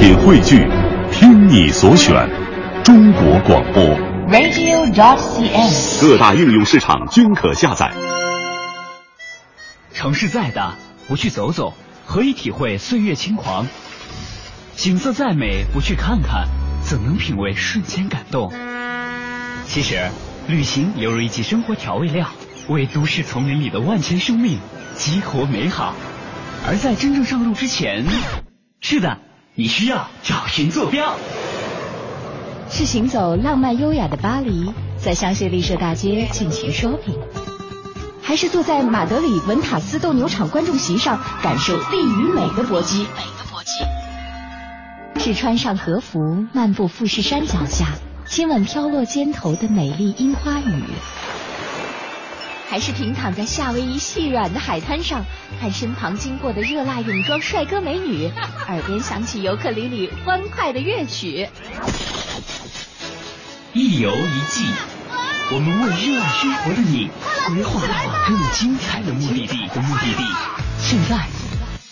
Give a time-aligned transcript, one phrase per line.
[0.00, 0.66] 品汇聚，
[1.12, 2.26] 听你所选，
[2.82, 3.84] 中国广播。
[4.30, 6.00] radio.dot.cn，。
[6.00, 7.92] 各大应用市场均可下载。
[9.92, 10.74] 城市再大，
[11.06, 11.74] 不去走走，
[12.06, 13.66] 何以体会岁月轻狂？
[14.74, 16.48] 景色再美，不去看看，
[16.82, 18.50] 怎能品味瞬间感动？
[19.66, 20.08] 其实，
[20.48, 22.26] 旅行犹如一剂生活调味料，
[22.68, 24.60] 为都市丛林里的万千生命
[24.94, 25.94] 激活美好。
[26.66, 28.06] 而在真正上路之前，
[28.80, 29.18] 是的，
[29.60, 31.14] 你需要找寻坐标。
[32.70, 37.18] 是行走浪漫优雅的巴黎，在香榭丽舍大街尽情 shopping，
[38.22, 43.00] 还是坐在马德里文塔斯斗牛场观众席上感受力与美的搏击？
[43.00, 43.84] 美的搏击。
[45.22, 47.88] 是穿上和服漫步富士山脚下，
[48.26, 50.84] 亲吻飘落肩头的美丽樱花雨？
[52.70, 55.24] 还是平躺在夏威夷细软的海滩上，
[55.60, 58.30] 看身旁经过的热辣泳装帅哥美女，
[58.68, 61.48] 耳边响起尤克里里欢快的乐曲？
[63.72, 64.66] 一游一季，
[65.52, 67.10] 我们为热爱生活的你
[67.48, 70.22] 规划了更精彩的目的地的目的地。
[70.78, 71.26] 现在，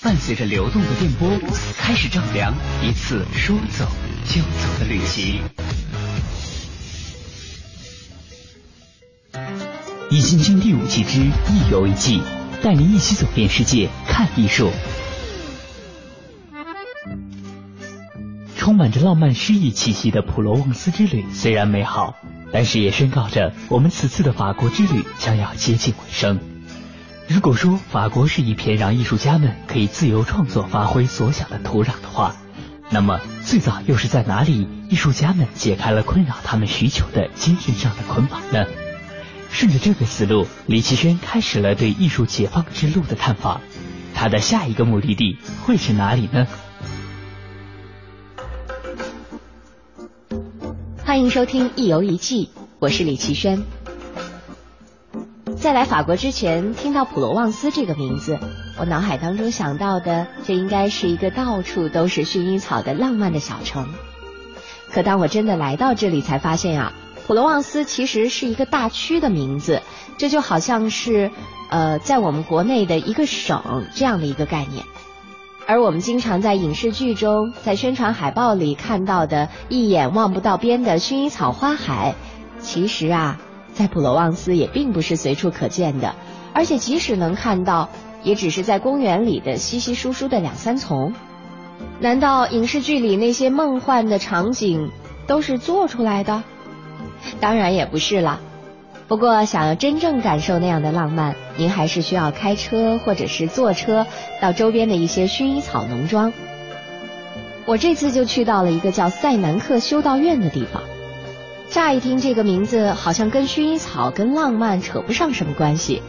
[0.01, 1.29] 伴随着流动的电波，
[1.77, 3.85] 开始丈量一次说走
[4.29, 5.43] 就走的旅行。
[10.11, 12.23] 易筋经第五季之一游一季，
[12.63, 14.71] 带您一起走遍世界，看艺术。
[18.57, 22.15] 充满着浪漫诗意气息的普罗旺斯之旅虽然美好，
[22.51, 26.41] 但是也宣告着我们此次的法国之旅将要接近尾声。
[27.29, 32.35] 如果说法国是一片让艺术家们可以自由创作、发挥所想的土壤的话，
[32.89, 38.65] 那么最早又是在哪里，艺术家们解开了困扰他们许久的精神上的捆绑呢？
[39.51, 43.61] 顺着这个思路，李奇轩开始了对艺术解放之路的探访。
[44.15, 46.47] 他的下一个目的地会是哪里呢？
[51.05, 53.63] 欢迎收听《一游一记》，我是李奇轩。
[55.57, 58.39] 在来法国之前，听到普罗旺斯这个名字，
[58.79, 63.89] 我脑海当中想到的就应该是一个到处都是薰衣草的浪漫的小城。
[64.93, 66.93] 可当我真的来到这里，才发现啊，
[67.29, 69.83] 普罗旺斯其实是一个大区的名字，
[70.17, 71.31] 这就好像是
[71.69, 74.83] 呃，在我们国内的一个省这样的一个概念。
[75.67, 82.15] 而我们经常在影视剧中、在宣传海报里看到的一眼望不到边的薰衣草花海，
[82.61, 83.39] 其实啊，
[83.75, 86.15] 在普罗旺斯也并不是随处可见的，
[86.55, 87.91] 而且即使能看到，
[88.23, 91.13] 也只是在公园里的稀稀疏疏的两三丛。
[92.01, 94.91] 难道影视剧里那些梦幻的场景
[95.27, 96.43] 都是做出来的？
[97.41, 98.41] 当然也不是啦。
[99.07, 104.07] 不过，想要真正感受那样的浪漫，您还是需要开车或者是坐车
[104.41, 106.33] 到周边的一些薰衣草农庄。
[107.65, 110.83] 我这次就去到了一个叫塞南克修道院的地方。
[111.71, 116.03] 乍一听这个名字，好像跟薰衣草、跟浪漫扯不上什么关系。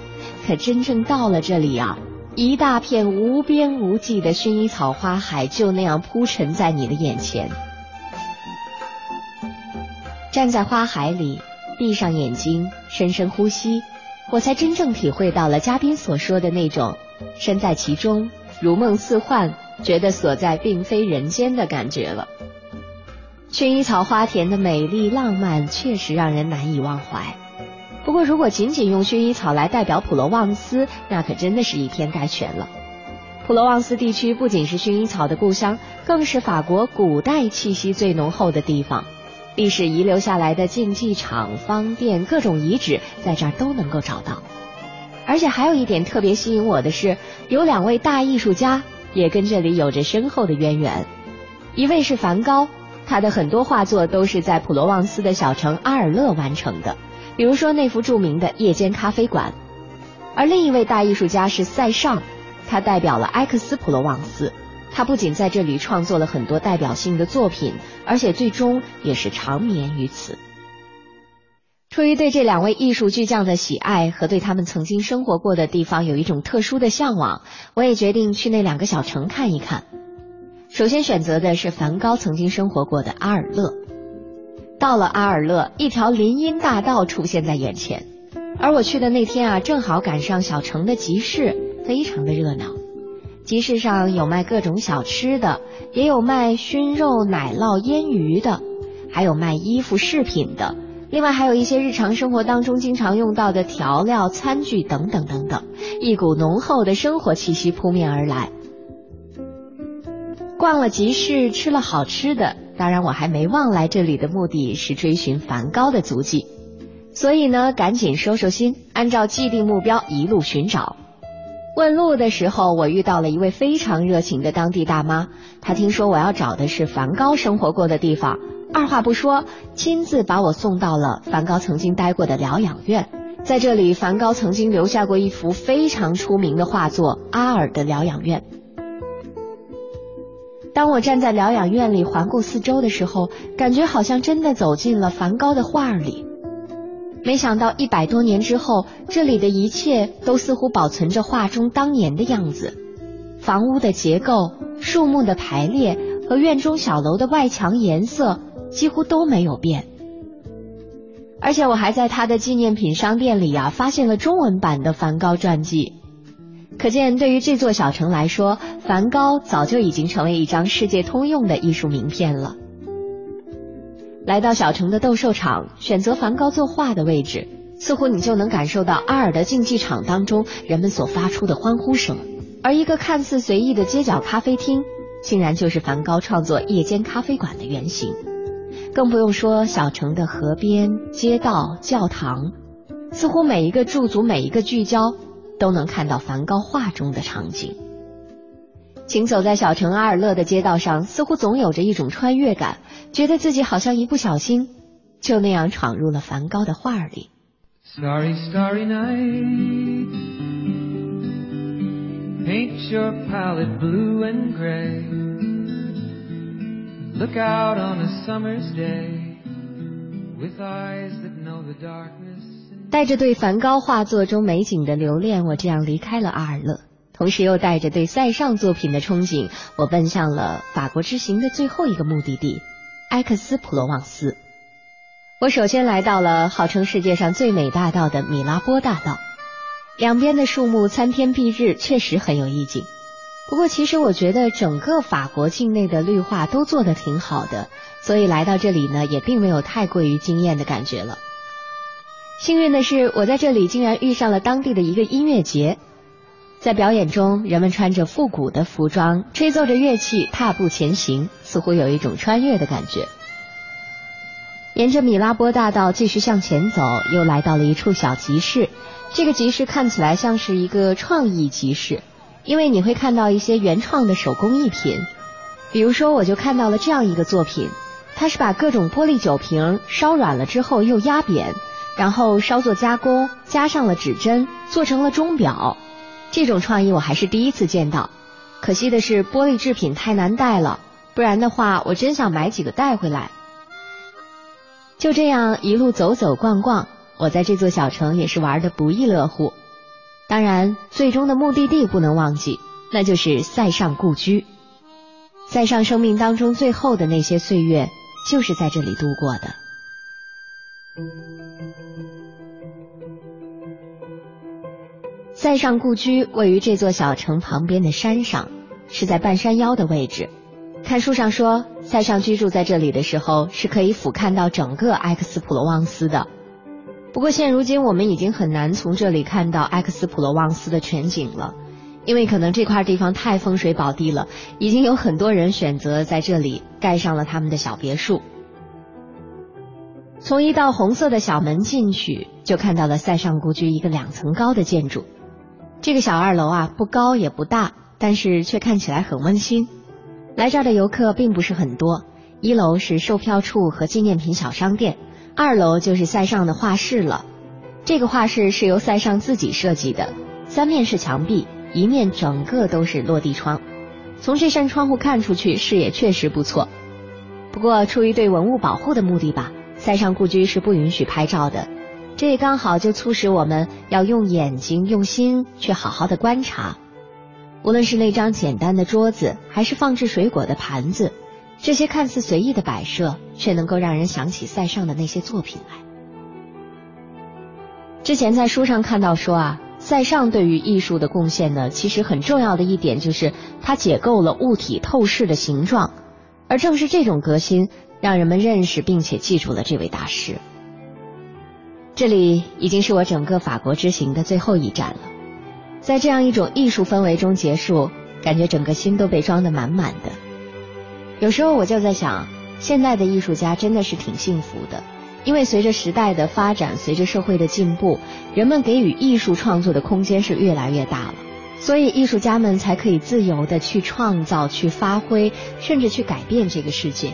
[0.46, 1.97] 可真正到了这里啊，
[2.36, 7.50] 一大片无边无际的薰衣草花海就那样铺陈在你的眼前。
[10.31, 11.41] 站在花海里。
[11.78, 13.81] 闭上眼睛，深深呼吸，
[14.31, 16.97] 我才真正体会到了嘉宾所说的那种
[17.38, 18.29] 身在其中，
[18.59, 22.28] 如梦似幻，觉得所在并非人间的感觉了。
[23.50, 27.38] 薰衣草花田的美丽浪漫确实让人难以忘怀。
[28.03, 32.67] 不过，如果仅仅用薰衣草来代表普罗旺斯，那可真的是以偏概全了。
[33.47, 39.06] 普罗旺斯地区不仅是薰衣草的故乡，更是法国古代气息最浓厚的地方。
[39.56, 44.42] 历史遗留下来的竞技场、方店、各种遗址，在这儿都能够找到。
[45.26, 47.18] 而且还有一点特别吸引我的是，
[47.50, 48.82] 有两位大艺术家
[49.14, 51.06] 也跟这里有着深厚的渊源。
[51.76, 52.68] 一位是梵高，
[53.06, 56.96] 他的很多画作都是在普罗旺斯的小城阿尔勒完成的，
[57.36, 59.52] 比如说那幅著名的《夜间咖啡馆》。
[60.36, 62.24] 而另一位大艺术家是塞尚，
[62.68, 64.54] 他代表了埃克斯普罗旺斯。
[64.92, 67.74] 他不仅在这里创作了很多代表性的作品，
[68.06, 70.38] 而且最终也是长眠于此。
[71.90, 77.41] 出于对这两位艺术巨匠的喜爱和对他们曾经生活过的地方有一种特殊的向往，
[77.74, 79.84] 我也决定去那两个小城看一看。
[80.70, 83.74] 首先选择的是梵高曾经生活过的阿尔勒。
[84.80, 88.06] 到了阿尔勒，一条林荫大道出现在眼前，
[88.59, 92.78] 而我去的那天啊，正好赶上小城的集市，非常的热闹。
[93.49, 95.61] 集市上有卖各种小吃的，
[95.91, 98.61] 也有卖熏肉、奶酪、腌鱼的，
[99.11, 100.75] 还有卖衣服饰品的，
[101.09, 105.63] 另外还有一些日常生活当中经常用到的调料、餐具等等等等，
[105.99, 108.51] 一股浓厚的生活气息扑面而来。
[110.59, 116.46] 逛了集市，吃了好吃的，当然我还没忘来这里的目的是追寻梵高的足迹，
[117.13, 120.97] 所以呢，赶紧收收心，按照既定目标一路寻找。
[121.79, 125.29] 问路的时候，我遇到了一位非常热情的当地大妈，
[125.61, 128.37] 她听说我要找的是梵高生活过的地方，
[128.73, 129.46] 二话不说，
[129.76, 133.08] 亲自把我送到了梵高曾经待过的疗养院。
[133.46, 138.43] 在这里，梵高曾经留下过一幅非常出名的画作《阿尔的疗养院》。
[140.73, 146.25] 当我站在疗养院里环顾四周的时候，感觉好像真的走进了梵高的画里。
[147.24, 152.78] 没想到一百多年之后，这里的一切都似乎保存着画中当年的样子，
[153.40, 155.98] 房屋的结构、树木的排列
[156.30, 158.40] 和院中小楼的外墙颜色
[158.72, 159.86] 几乎都没有变。
[161.42, 165.94] 而且我还在他的纪念品商店里啊，发现了中文版的梵高传记。
[166.78, 172.56] 可见，对于这座小城来说，梵高早就已经成为一张世界通用的艺术名片了。
[174.29, 177.47] 来到小城的斗兽场，选择梵高作画的位置，
[177.79, 182.16] 似乎你就能感受到阿尔的竞技场当中人们所发出的欢呼声。
[182.61, 184.84] 而一个看似随意的街角咖啡厅，
[185.23, 188.14] 竟然就是梵高创作夜间咖啡馆的原型。
[188.93, 192.52] 更不用说小城的河边、街道、教堂，
[193.11, 195.16] 似乎每一个驻足、每一个聚焦。
[195.58, 197.75] 都能看到梵高画中的场景。
[199.09, 202.78] 行走在小城阿尔勒的街道上，似乎总有着一种穿越感，
[203.11, 204.70] 觉得自己好像一不小心
[205.20, 207.32] 就那样闯入了梵高的画里。
[207.84, 210.06] Starry, starry night,
[212.46, 215.03] paint your palette blue and gray.
[217.17, 219.40] Look out on a summer's day
[220.40, 222.44] with eyes that know the darkness.
[222.91, 226.82] 带着对梵高画作中美景的留恋，我这样离开了阿尔勒，
[227.20, 232.62] 同时又带着对塞尚作品的憧憬，我奔向了法国之行的最后一个目的地——
[233.12, 234.38] 埃克斯普罗旺斯。
[235.42, 239.18] 我首先来到了号称世界上最美大道的米拉波大道，
[239.98, 242.84] 两边的树木参天蔽日，确实很有意境。
[243.50, 247.68] 不过，其实我觉得整个法国境内的绿化都做得挺好的，
[248.02, 251.18] 所以来到这里呢，也并没有太过于惊艳的感觉了。
[252.40, 255.78] 幸运的是，我在这里竟然遇上了当地的一个音乐节。
[256.60, 263.08] 在表演中，人们穿着复古的服装，吹奏着乐器，踏步前行，似乎有一种穿越的感觉。
[264.74, 266.82] 沿着米拉波大道继续向前走，
[267.13, 268.70] 又来到了一处小集市。
[269.13, 272.01] 这个集市看起来像是一个创意集市，
[272.44, 275.00] 因为你会看到一些原创的手工艺品。
[275.72, 277.70] 比如说，我就看到了这样一个作品，
[278.17, 281.56] 它是把各种玻璃酒瓶烧软了之后又压扁。
[281.98, 285.77] 然后稍作加工，加上了指针，做成了钟表。
[286.31, 288.10] 这种创意我还是第一次见到。
[288.62, 290.79] 可惜的是，玻璃制品太难带了，
[291.13, 293.31] 不然的话，我真想买几个带回来。
[294.98, 299.53] 就这样一路走走逛逛，我在这座小城也是玩的不亦乐乎。
[300.27, 302.60] 当然，最终的目的地不能忘记，
[302.91, 304.46] 那就是塞上故居。
[305.48, 307.89] 塞上生命当中最后的那些岁月，
[308.29, 309.55] 就是在这里度过的。
[315.41, 318.50] 塞尚故居位于这座小城旁边的山上，
[318.89, 320.30] 是在半山腰的位置。
[320.84, 326.28] 看书上说，塞尚居住在这里的时候，是可以俯瞰到整个埃克斯普罗旺斯的。
[327.13, 331.54] 不过现如今，我们已经很难从这里看到埃克斯普罗旺斯的全景了，
[332.04, 334.28] 因为可能这块地方太风水宝地了，
[334.60, 338.22] 已经有很多人选择在这里盖上了他们的小别墅。
[340.20, 345.06] 从一道红色的小门进去，就看到了塞尚故居一个两层高的建筑。
[345.82, 349.68] 这个小二楼啊，不高也不大，但是却看起来很温馨。
[350.36, 352.04] 来这儿的游客并不是很多。
[352.42, 354.98] 一楼是售票处和纪念品小商店，
[355.36, 357.26] 二楼就是塞尚的画室了。
[357.86, 360.14] 这个画室是由塞尚自己设计的，
[360.48, 363.62] 三面是墙壁，一面整个都是落地窗。
[364.22, 366.68] 从这扇窗户看出去，视野确实不错。
[367.52, 371.68] 不过出于对文物保护的目的吧，塞尚故居是不允许拍照的。
[372.20, 376.76] 这也刚好就促使我们要用眼睛、用心去好好的观察。
[377.64, 381.14] 无论是那张简单的桌子，还是放置水果的盘子，
[381.60, 385.78] 这些看似随意的摆设，却能够让人想起塞尚的那些作品来。
[388.04, 395.94] 之前在书上看到说啊，塞尚对于艺术的贡献呢，其实很重要的一点就是他解构了物体透视的形状，
[396.50, 397.70] 而正是这种革新，
[398.02, 400.36] 让人们认识并且记住了这位大师。
[402.00, 405.00] 这里已经是我整个法国之行的最后一站了，
[405.82, 407.91] 在这样一种艺术氛围中结束，
[408.24, 410.10] 感觉整个心都被装得满满的。
[411.20, 412.25] 有时候我就在想，
[412.62, 414.82] 现在的艺术家真的是挺幸福的，
[415.25, 418.00] 因为随着时代的发展，随着社会的进步，
[418.34, 421.15] 人们给予艺术创作的空间是越来越大了，
[421.60, 427.12] 所以艺术家们才可以自由的去创造、去发挥，甚至去改变这个世界。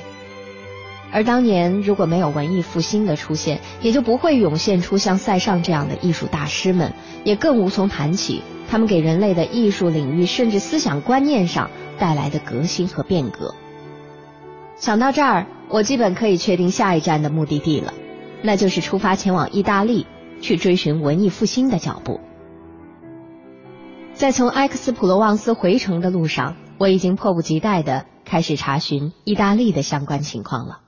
[1.15, 6.91] 而当年如果没有文艺复兴的出现，也就不会涌现出像塞尚这样的艺术大师们，
[7.23, 13.55] 也更无从谈起他们给人类的艺术领域甚至思想观念上带来的革新和变革。
[14.75, 17.93] 想到这儿，我基本可以确定下一站的目的地了，
[18.41, 20.05] 那就是出发前往意大利，
[20.41, 22.19] 去追寻文艺复兴的脚步。
[24.13, 30.79] 在从埃克斯普罗旺斯回程的路上，我已经迫不及待的开始查询意大利的相关情况了。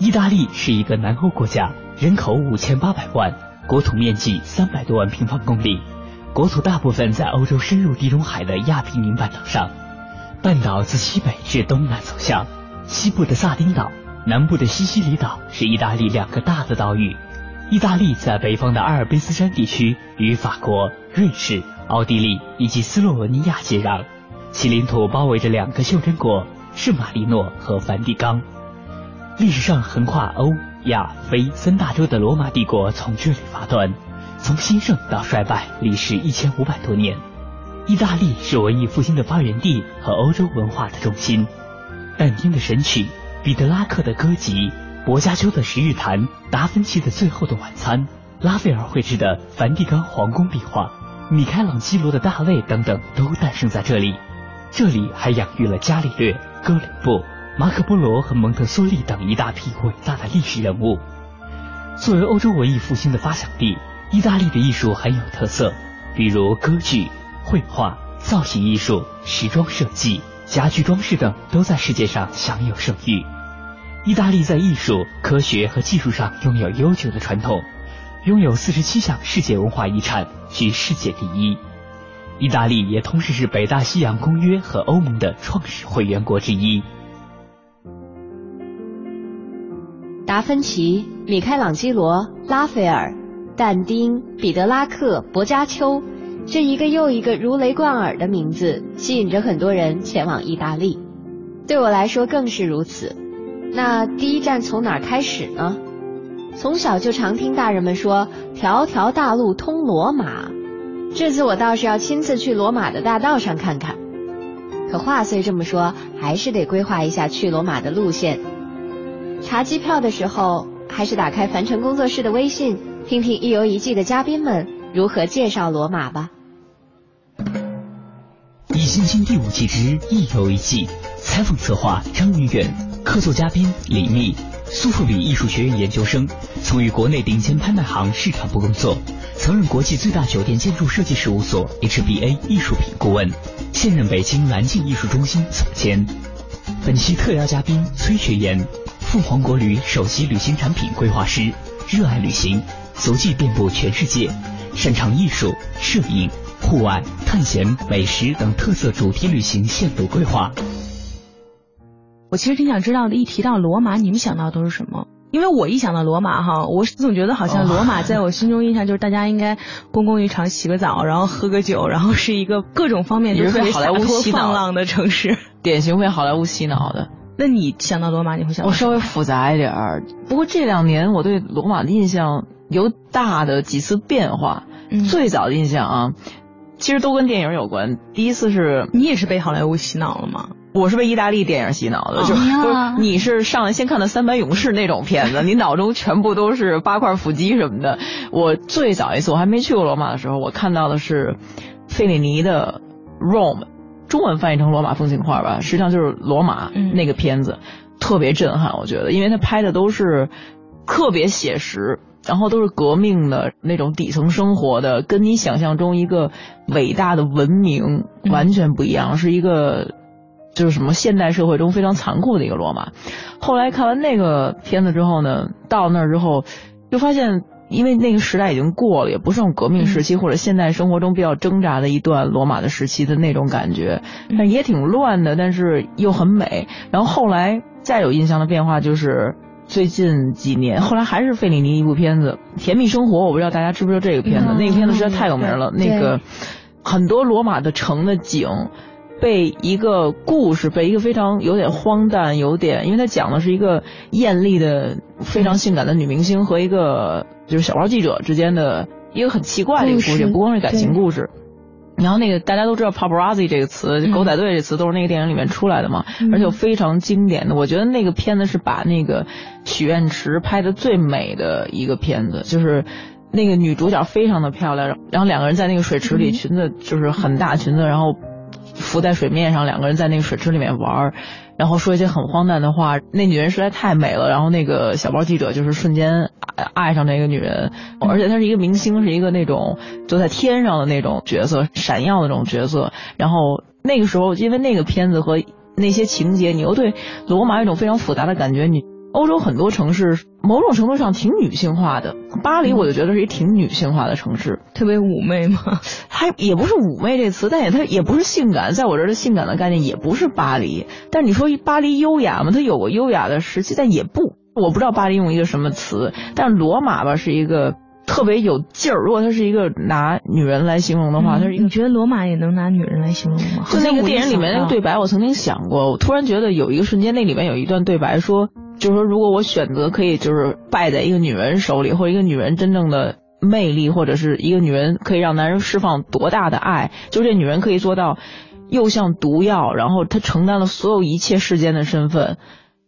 [0.00, 3.34] 意大利是一个南欧国家，人口五千八百万，
[3.66, 5.78] 国土面积三百多万平方公里。
[6.32, 9.68] 国土大部分在欧洲深入地中海的亚平宁半岛上，
[10.42, 12.46] 半岛自西北至东南走向，
[12.86, 13.92] 西部的萨丁岛、
[14.24, 17.14] 南部的西西里岛是意大利两个大的岛屿。
[17.68, 24.06] 意大利在北方的阿尔卑斯山地区与法国、瑞士、奥地利以及斯洛文尼亚接壤，
[24.50, 28.40] 其领土包围着两个袖珍国圣马力诺和梵蒂冈。
[29.40, 30.52] 历史上横跨欧
[30.84, 33.94] 亚非三大洲的罗马帝国从这里发端。
[34.36, 37.16] 从兴盛到衰败，历时一千五百多年。
[37.86, 41.46] 意大利是文艺复兴的发源地和欧洲文化的中心。
[42.18, 43.06] 但丁的神曲、
[43.42, 44.70] 彼得拉克的歌集、
[45.06, 48.06] 薄伽丘的《十日谈》、达芬奇的《最后的晚餐》、
[48.46, 50.92] 拉斐尔绘制的梵蒂冈皇宫壁画、
[51.30, 54.14] 米开朗基罗的《大卫》等等，都诞生在这里。
[54.70, 57.24] 这里还养育了伽利略、哥伦布、
[57.58, 60.98] 马可波罗和蒙特梭利等一大批伟大的历史人物。
[61.98, 63.76] 作为欧洲文艺复兴的发祥地。
[64.12, 65.72] 意大利的艺术很有特色，
[66.16, 67.06] 比如歌剧、
[67.44, 73.24] 绘画、造型艺术、时装设计、家具装饰等都在世界上享有盛誉。
[74.04, 77.62] 意大利在艺术、科学和技术上拥有悠久的传统，
[78.24, 81.56] 拥有四十七项世界文化遗产，居世界第一。
[82.40, 86.82] 意大利也同时是北大西洋公约和欧盟的创始会员国之一。
[90.30, 93.12] 达芬奇、米开朗基罗、拉斐尔。
[93.56, 96.00] 但丁、彼得拉克、薄伽丘，
[96.46, 101.00] 这一个又一个如雷贯耳的名字，吸引着很多人前往意大利。
[101.66, 103.16] 对我来说更是如此。
[103.72, 105.76] 那第一站从哪儿开始呢？
[106.54, 110.48] 从小就常听大人们说“条条大路通罗马”，
[111.12, 113.96] 这次我倒是要亲自去罗马的大道上看看。
[114.92, 118.38] 可话虽这么说，还是得规划一下去罗马的路线。
[119.42, 122.78] 查机票的时候，还是打开凡尘工作室的微信。
[123.06, 126.30] 听听一游一季的嘉宾们如何介绍罗马吧。
[128.74, 136.28] 《一星星》第五季之一游一季，采访策划张云远，客座嘉宾李密，苏富比艺术学院研究生，
[136.62, 138.96] 曾于国内顶尖拍卖行市场部工作，
[139.34, 143.28] 曾任国际最大酒店建筑设计事务所 HBA 艺术品顾问，
[143.72, 146.06] 现任北京蓝镜艺术中心总监。
[146.86, 148.66] 本期特邀嘉宾崔学岩，
[149.10, 151.52] 凤凰国旅首席旅行产品规划师，
[151.88, 152.62] 热爱旅行。
[152.94, 154.30] 足迹遍布全世界，
[154.72, 156.30] 擅长艺术、摄影、
[156.62, 160.52] 户外、探险、美食等特色主题旅行线路规划。
[162.30, 165.08] 我其实挺想知道的，一提到罗马，你们想到都是什么？
[165.32, 169.58] 因为我一想到罗马哈，我总觉得好像罗马在我心中印象就是大家应该
[169.90, 177.08] 公共浴场洗个澡，然后喝个酒，然后是一个各种方面都特别洒脱放浪的城市，典型被好莱坞洗脑的。
[177.40, 178.68] 那你想到罗马，你会想到？
[178.68, 182.44] 我稍微复杂一点儿，不过这两年我对罗马的印象。
[182.68, 184.62] 有大的几次变化，
[185.08, 186.12] 最早的印象啊，
[186.78, 187.98] 其实都跟电影有关。
[188.14, 190.50] 第一次是你也是被好莱坞洗脑了吗？
[190.72, 197.98] 我是被意大利电影洗脑的，就不是你是上来先看的《三百勇士》那种片子， 你脑中全部都是八块腹肌什么的。
[198.30, 201.38] 我最早一次我还没去过罗马的时候，我看到的是
[201.88, 202.80] 费里尼的
[203.24, 203.64] 《Rome》，
[204.10, 207.56] 中文翻译成《罗马风景画》吧，实际上就是罗马那个片子，
[207.98, 210.28] 特别震撼，我觉得，因为他拍的都是
[210.86, 212.00] 特别写实。
[212.28, 216.30] 然后都是革命的那种底层生活的，跟你想象中一个
[216.68, 219.94] 伟大的文明完全不一样，是一个
[220.54, 222.88] 就是什么现代社会中非常残酷的一个罗马。
[223.40, 226.44] 后来看完那个片子之后呢，到那儿之后
[226.90, 234.02] 就发现，因为那个时代已经过了，也不是革命时期或者现代生活中比较挣扎的一段罗马的时期的那种感觉，
[234.36, 236.68] 但也挺乱的，但是又很美。
[236.90, 239.36] 然后后来再有印象的变化就是。
[239.66, 244.48] 最近几年，后来还是费里尼一部片子《甜蜜生活》，我不知道大家知不知道这个片子。
[244.58, 245.70] 那个片子实在太有名了。
[245.72, 246.20] 那个
[246.82, 248.48] 很多罗马的城的景，
[249.20, 261.28] 被一个故事，被一个非常有点荒诞，有点，因为它讲的是一个艳丽的、非常性感的女明星和一个就是小报记者之间的一个很奇怪的一个故事，不光是感情故事。
[261.96, 267.54] 然后那个大家都知道 paparazzi 这个词，狗仔队这词都是那个电影里面出来的嘛，而且非常经典的。
[267.54, 269.26] 我觉得那个片子是把那个
[269.64, 272.86] 许愿池拍的最美的一个片子，就是
[273.32, 278.14] 那个女主角非常的漂亮，然后两个人在那个水池里，裙子就是很大裙子，然后
[278.74, 281.12] 浮在水面上，两个人在那个水池里面玩。
[281.60, 284.30] 然后说一些很荒诞的话，那女人实在太美了。
[284.30, 286.30] 然后那个小报记者就是瞬间
[286.72, 289.76] 爱上那个女人，而且她是一个明星，是一个那种
[290.08, 292.94] 就在天上的那种角色，闪耀的那种角色。
[293.18, 295.38] 然后那个时候，因为那个片子和
[295.76, 296.94] 那些情节，你又对
[297.28, 298.64] 罗马有一种非常复杂的感觉。
[298.64, 298.80] 你。
[299.12, 302.14] 欧洲很多城市，某种程度上挺女性化的。
[302.42, 305.58] 巴黎，我就觉得是一挺女性化的城市，特别妩媚吗？
[306.08, 308.72] 还也不是妩媚这词，但也它也不是性感。
[308.72, 310.86] 在我这儿的性感的概念也不是巴黎。
[311.10, 312.50] 但你说巴黎优雅吗？
[312.52, 314.36] 它有过优雅的时期，但也不。
[314.54, 317.74] 我不知道巴黎用一个什么词，但是罗马吧是一个。
[318.06, 318.98] 特别有劲儿。
[319.04, 321.38] 如果它是一个拿女人来形容的话。
[321.38, 323.64] 你觉得罗马也能拿女人来形容吗？
[323.70, 325.92] 就那个电影里面那个对白，我曾经想过。
[325.92, 328.48] 我突然觉得有一个瞬间，那里面有一段对白说，
[328.80, 338.18] 就是说，如果我选择可以，就是败在一个女人手里，或者一个女人真正的魅力，或者是一个女人可以让男人释放多大的爱，就这女人可以做到，
[338.68, 342.38] 又像毒药，然后她承担了所有一切世间的身份。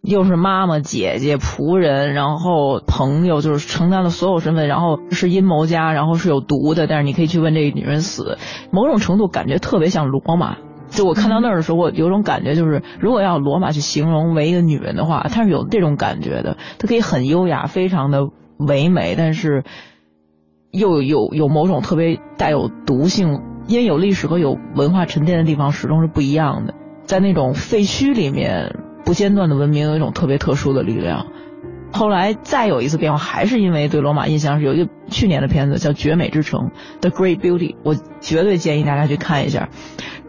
[0.02, 6.88] 又是妈妈、姐姐、仆人，然后朋友，就是承担了所有身份，然后是阴谋家，然后是有毒的。
[6.88, 8.36] 但是你可以去问这个女人死，
[8.72, 10.56] 某种程度感觉特别像罗马。
[10.92, 16.56] 就我看到那儿的时候，我有种感觉，就是如果要罗马去形容为一个女人的话，她是有这种感觉的。
[16.78, 19.64] 她可以很优雅，非常的唯美，但是
[20.70, 26.74] 又有有某种特别带有毒性，因为有历史和有文化沉淀的地方始终是不一样的。
[27.04, 28.76] 在那种废墟里面。
[29.04, 31.26] 不间断的文明有一种特别特殊的力量。
[31.92, 39.70] 后来再有一次变化，还是因为对罗马印象是有一个去年的片子叫《绝美之城》The Great Beauty，我绝对建议大家去看一下，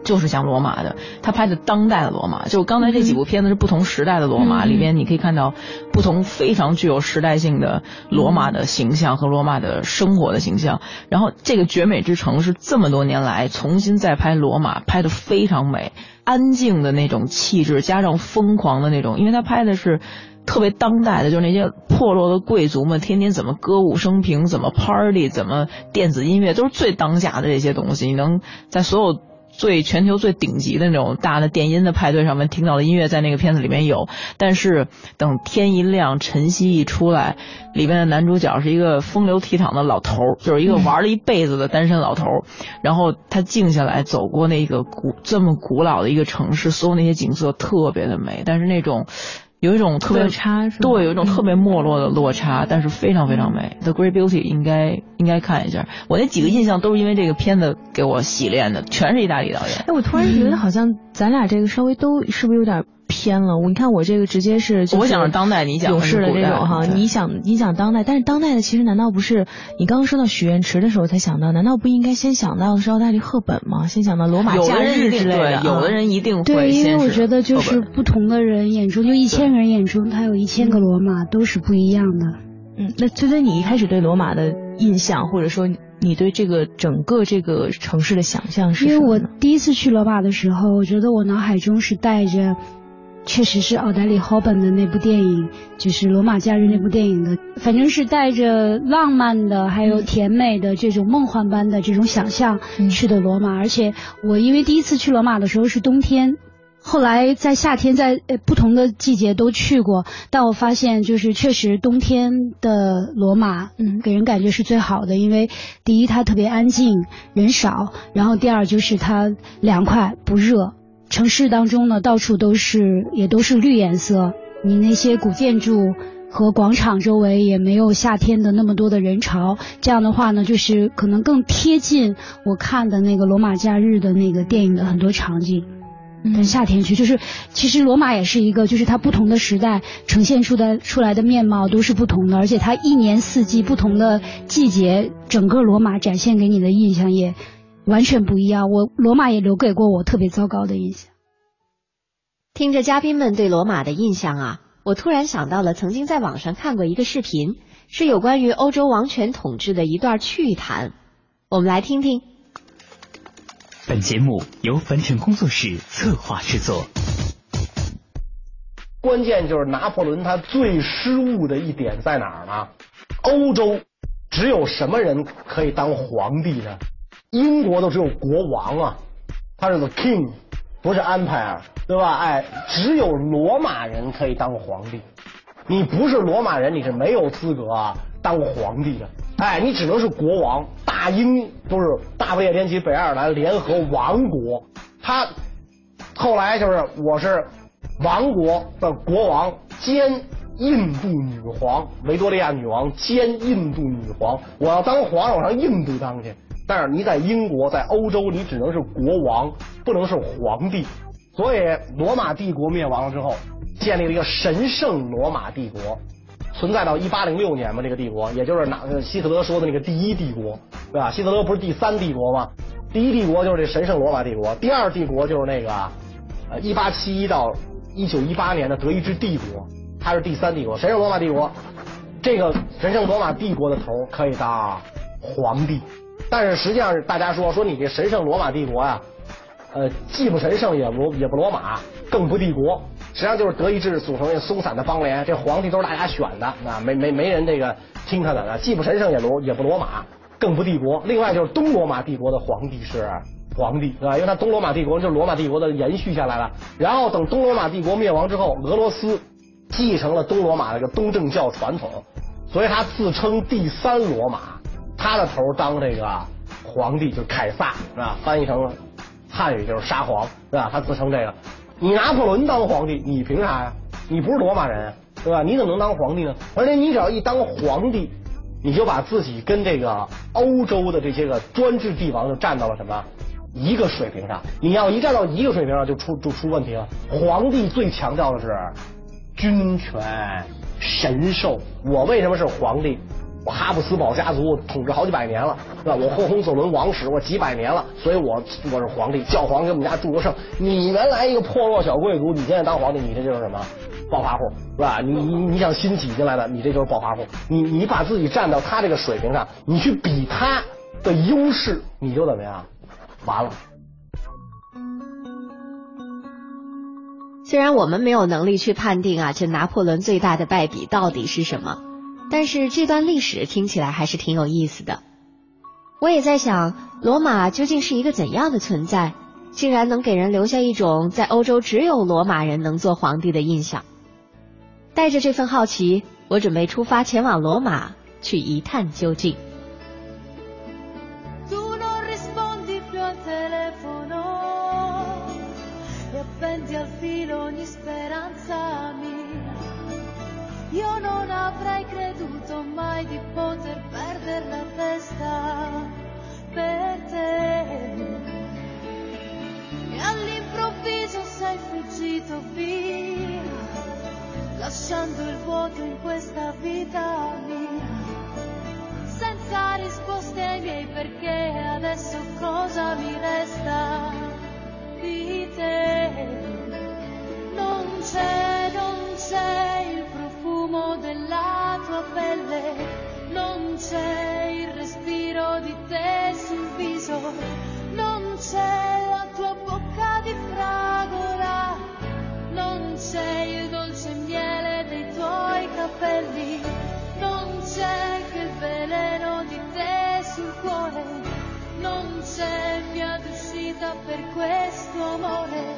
[0.04, 0.96] 就是讲罗马的。
[1.22, 5.54] 他拍的当代的罗马，就刚才这几部片子是不同时代的罗马，里边你可以看到
[5.92, 10.80] 不同非常具有时代性的罗马的形象和罗马的生活的形象。
[11.08, 15.92] 然后这个《绝美之城》是这么多年来重新再拍罗马，拍的非常美。
[16.24, 20.00] 安静的那种气质，加上疯狂的那种，因为他拍的是
[20.46, 28.06] 特别当代的，就是那些破落的贵族们天天怎么歌舞升平，怎么 party，怎么电子音乐，都是最当下的这些东西。
[28.06, 28.40] 你能
[28.70, 29.20] 在所有。
[29.56, 34.08] 最全球最顶级的那种大的电音的派对上面听到的音乐，在那个片子里面有。
[34.36, 37.36] 但是等天一亮，晨曦一出来，
[37.74, 42.24] 里面的男主角是一个风流倜傥的老头，就是一个玩了一辈子的单身老头。
[42.82, 49.06] 然后他静下来，走过那个古这么古老的一个城市，所有那些景色特别的美，但是那种。
[49.64, 53.78] 有一种特别差，对，有一种特别没落的落差，但是非常非常美。
[53.80, 55.88] The Great Beauty 应该应该看一下。
[56.06, 59.78] 我那几个印象都是因为这个片子给我洗练的，全是意大利导演。
[59.86, 62.84] 哎，我突然觉得好像咱俩这个稍微都是不是有点。
[63.06, 69.46] 偏了，我你看我这个直接是，我想是当代，你讲勇士的这种哈，你想你想当代，但是当代的其实难道不是
[69.78, 71.52] 你刚刚说到许愿池的时候才想到？
[71.52, 73.86] 难道不应该先想到的是奥黛丽赫本吗？
[73.86, 75.62] 先想到罗马假日之类的？
[75.64, 82.26] 有的人一定会对，因为我觉得就是不同的人眼中，就一千个人眼中，他有一千个罗马都是不一样的。
[82.76, 85.68] 嗯，那崔崔，你一开始对罗马的印象，或者说
[86.00, 88.86] 你对这个整个这个城市的想象是？
[88.86, 92.56] 因为我第一次去罗马的时候，我觉得我脑海中是带着。
[93.26, 102.60] 确实是奥黛丽·赫本的那部电影，就是《罗马假日》那部电影的，反正是带着浪漫的，还有甜美的这种梦幻般的这种想象
[102.90, 103.56] 去的罗马。
[103.56, 106.36] 而且我因为第一次去罗马的时候是冬天，
[106.82, 115.48] 后来在夏天在不同的季节都去过，但我发现就是确实冬天的罗马，嗯，给人感觉是最好的，因为
[115.82, 120.74] 第一它特别安静，人少，然后第二就是它凉快不热。
[121.08, 124.32] 城市当中呢，到处都是，也都是绿颜色。
[124.64, 125.94] 你那些古建筑
[126.30, 129.58] 和广场周围也没有夏天的那么多的人潮。
[129.80, 135.64] 这样的话呢，就是可能更贴近我看的那个罗马假日的那个电影的很多场景。
[136.24, 147.34] 嗯，夏天去，就是其实罗马也是一个，就是它不同的时代呈现出的出来的面貌都是不同的，而且它一年四季不同的季节，整个罗马展现给你的印象也。
[147.86, 151.12] 完全不一样，我罗马也留给过我特别糟糕的印象。
[152.54, 157.56] 听着嘉宾们对罗马的印象啊，我突然想到了曾经在网上看过一个视频，
[157.88, 160.92] 是有关于欧洲王权统治的一段趣谈，
[161.50, 162.22] 我们来听听。
[163.86, 166.86] 本节目由樊城工作室策划制作。
[169.02, 172.68] 关键就是拿破仑他最失误的一点在哪儿呢？
[173.24, 173.80] 欧洲
[174.30, 176.78] 只有什么人可以当皇帝呢？
[177.34, 178.96] 英国都只有国王啊，
[179.56, 180.30] 他是 the king，
[180.80, 182.18] 不是 empire，对吧？
[182.18, 185.00] 哎，只有罗马人可以当皇帝。
[185.66, 189.08] 你不是罗马人，你是没有资格啊当皇帝的。
[189.38, 190.64] 哎，你只能是国王。
[190.86, 194.62] 大英都是大不列颠及北爱尔兰联合王国，
[195.02, 195.26] 他
[196.14, 197.44] 后来就是我是。
[198.02, 200.20] 王国的国王兼
[200.56, 204.36] 印度女皇，维多利亚女王兼印度女皇。
[204.58, 206.34] 我要当皇上，我上印度当去。
[206.66, 209.52] 但是你在英国，在欧洲，你只能是国王，
[209.84, 210.86] 不能是皇帝。
[211.34, 211.60] 所以
[211.96, 213.34] 罗马帝国灭亡了之后，
[213.80, 215.98] 建立了一个神圣罗马帝国，
[216.52, 217.82] 存在到一八零六年嘛。
[217.82, 220.58] 这个帝国，也就是哪希特勒说的那个第一帝国，
[220.92, 221.10] 对吧？
[221.10, 222.48] 希特勒不是第三帝国吗？
[222.92, 225.72] 第一帝国就是这神圣罗马帝国，第二帝国就是那个
[226.50, 227.54] 呃一八七一到。
[227.96, 229.64] 一九一八年的德意志帝国，
[230.00, 231.48] 它是第三帝国，神圣罗马帝国。
[232.20, 234.80] 这个神圣罗马帝国的头可以当
[235.20, 235.80] 皇帝，
[236.30, 239.00] 但是实际上大家说说你这神圣罗马帝国呀，
[239.72, 241.78] 呃，既不神圣也不也不罗马，
[242.10, 242.82] 更不帝国，
[243.12, 247.74] 实际上就是德意志组成一个松散的邦联，这皇帝都是大家选的，啊，没没没人这个
[248.06, 250.04] 听他的，既不神圣也罗也不罗马，
[250.38, 251.02] 更不帝国。
[251.04, 253.08] 另外就是东罗马帝国的皇帝是。
[253.56, 254.16] 皇帝对吧？
[254.16, 256.50] 因为他东罗马帝国就是罗马帝国的延续下来了。
[256.76, 259.16] 然后等东罗马帝国灭亡之后，俄罗斯
[259.68, 261.88] 继承了东罗马这个东正教传统，
[262.48, 264.53] 所以他自称第三罗马。
[264.96, 266.20] 他的头当这个
[266.64, 268.16] 皇帝就是凯撒是吧？
[268.24, 268.70] 翻译成
[269.28, 270.68] 汉语就是沙皇对吧？
[270.72, 271.34] 他自称这个。
[271.78, 273.72] 你拿破仑当皇帝，你凭啥呀？
[274.08, 275.42] 你不是罗马人对吧？
[275.42, 276.34] 你怎么能当皇帝呢？
[276.54, 278.10] 而且你只要一当皇帝，
[278.62, 283.04] 你就把自己跟这个欧洲的这些个专制帝王就站到了什么？
[283.52, 286.86] 一个水平上，你要一站到一个水平上，就出就出问题了。
[287.08, 288.52] 皇帝最强调的是
[289.36, 290.44] 君权
[290.80, 291.60] 神授。
[291.84, 292.98] 我为什么是皇帝？
[293.44, 295.94] 我哈布斯堡家族统治好几百年了，是吧？
[295.94, 299.22] 我霍亨索伦王室我几百年了，所以我我是皇帝。
[299.24, 300.32] 教皇给我们家祝个圣。
[300.58, 303.60] 你原来一个破落小贵族，你现在当皇帝，你这就是什么
[304.10, 305.00] 暴发户，是吧？
[305.04, 307.26] 你你你想新挤进来的，你这就是暴发户。
[307.48, 310.62] 你你把自己站到他这个水平上，你去比他
[311.02, 312.64] 的优势，你就怎么样？
[313.26, 313.50] 完了。
[317.46, 321.76] 虽然我们没有能力去判定啊，这拿破仑最大的败笔到底是什么，
[322.34, 325.04] 但是这段历史听起来还是挺有意思的。
[326.00, 329.14] 我也在想，罗马究竟是一个怎样的存在，
[329.52, 333.84] 竟然能给人留下一种在欧洲只有罗马人能做皇帝的印象。
[334.94, 339.36] 带着这份好奇，我准备出发前往罗马去一探究竟。
[352.94, 355.32] Mai di poter perdere la testa
[356.52, 357.58] per te.
[359.94, 363.42] E all'improvviso sei fuggito via,
[364.58, 367.82] lasciando il vuoto in questa vita mia.
[369.06, 374.12] Senza risposte ai miei perché adesso cosa mi resta
[375.00, 376.10] di te?
[377.54, 379.74] Non c'è, non c'è
[380.44, 382.73] profumo della tua pelle,
[383.88, 387.18] c'è il respiro di te sul viso,
[387.92, 391.76] non c'è la tua bocca di fragola,
[392.52, 396.60] non c'è il dolce miele dei tuoi capelli,
[397.18, 401.04] non c'è che veleno di te sul cuore,
[401.80, 405.73] non c'è via d'uscita per questo amore《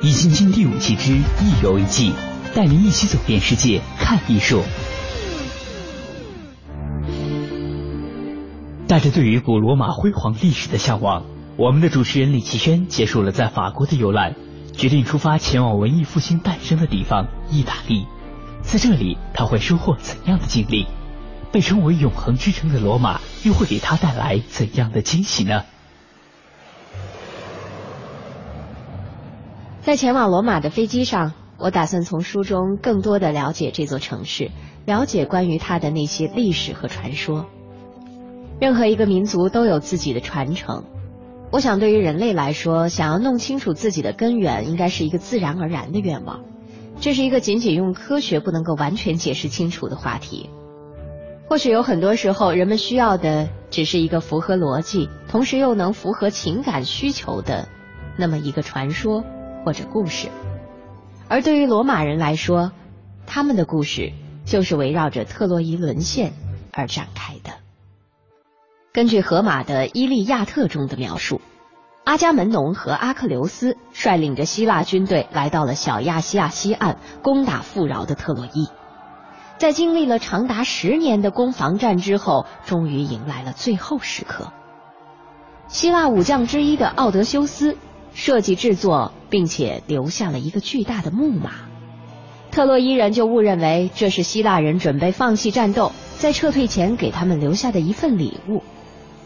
[0.00, 2.12] 易筋经》第五季之一游一季，
[2.54, 4.62] 带您一起走遍世界，看艺术。
[8.86, 11.24] 带着对于古罗马辉煌历史的向往，
[11.56, 14.36] 我们的主持人李奇轩结束了在法国的游览，
[14.72, 18.06] 决定出发前往文艺复兴诞生的地方——意大利。
[18.62, 20.86] 在这里，他会收获怎样的经历？
[21.50, 25.64] 被称为永恒之城的罗马，又会给他带来怎样的惊喜呢？
[29.88, 34.50] 在前往罗马的飞机上，我打算从书中更多的了解这座城市，
[34.84, 37.46] 了解关于它的那些历史和传说。
[38.60, 40.84] 任何一个民族都有自己的传承，
[41.50, 46.40] 我想对于人类来说，想要弄清楚自己的根源，应该是一个自然而然的愿望。
[47.00, 50.50] 这是一个仅仅用科学不能够完全解释清楚的话题。
[51.48, 57.70] 或许有很多时候，人们需要的只是一个符合逻辑，同时又能符合情感需求的
[58.18, 59.24] 那么一个传说。
[59.64, 60.28] 或者故事，
[61.28, 62.72] 而对于罗马人来说，
[63.26, 64.12] 他们的故事
[64.46, 66.32] 就是围绕着特洛伊沦陷
[66.72, 67.52] 而展开的。
[68.92, 71.40] 根据荷马的《伊利亚特》中的描述，
[72.04, 78.68] 阿伽门农和阿克琉斯率领着希腊军队来到了小亚细亚西岸，攻打富饶的特洛伊。
[79.58, 84.52] 在经历了长达十年的攻防战之后，终于迎来了最后时刻。
[85.66, 87.76] 希腊武将之一的奥德修斯。
[88.18, 91.52] 设计制作，并且留下了一个巨大的木马，
[92.50, 98.64] 特洛伊人就误认为这是希腊人准备放弃战斗，在撤退前给他们留下的一份礼物，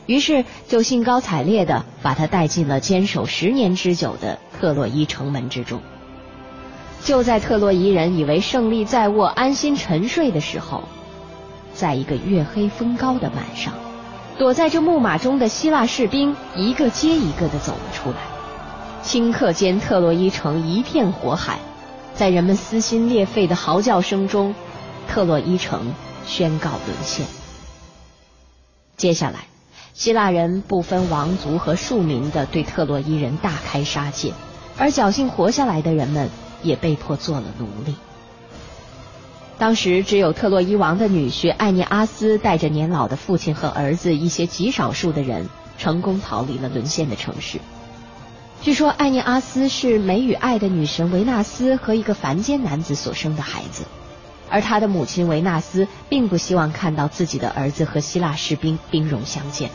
[0.04, 5.80] 于是就兴高采烈地把他带进了坚守十年之久的特洛伊城门之中。
[7.02, 10.82] 就在特洛伊人以为胜利在握、安心沉睡的时候，
[11.72, 13.72] 在一个月黑风高的晚上，
[14.36, 18.31] 躲在这木马中的希腊士兵一个接一个地走了出来。
[19.04, 21.58] 顷刻间，特洛伊城一片火海，
[22.14, 24.54] 在人们撕心裂肺的嚎叫声中，
[25.08, 25.92] 特洛伊城
[26.24, 27.26] 宣告沦陷。
[28.96, 29.40] 接下来，
[29.92, 34.32] 希腊人不分王族和庶民的对特洛伊人大开杀戒，
[34.78, 36.30] 而侥幸活下来的人们
[36.62, 37.96] 也被迫做了奴隶。
[39.58, 47.58] 当时，只有特洛伊王的女婿艾涅阿斯带着年老的父亲和儿子一些极少数的人，成功逃离了沦陷的城市。
[48.62, 53.86] 据说艾涅阿斯是美与爱的女神维纳斯和一个凡间男子所生的孩子，
[54.48, 59.68] 而他的母亲维纳斯并不希望看到自己的儿子和希腊士兵兵戎相见。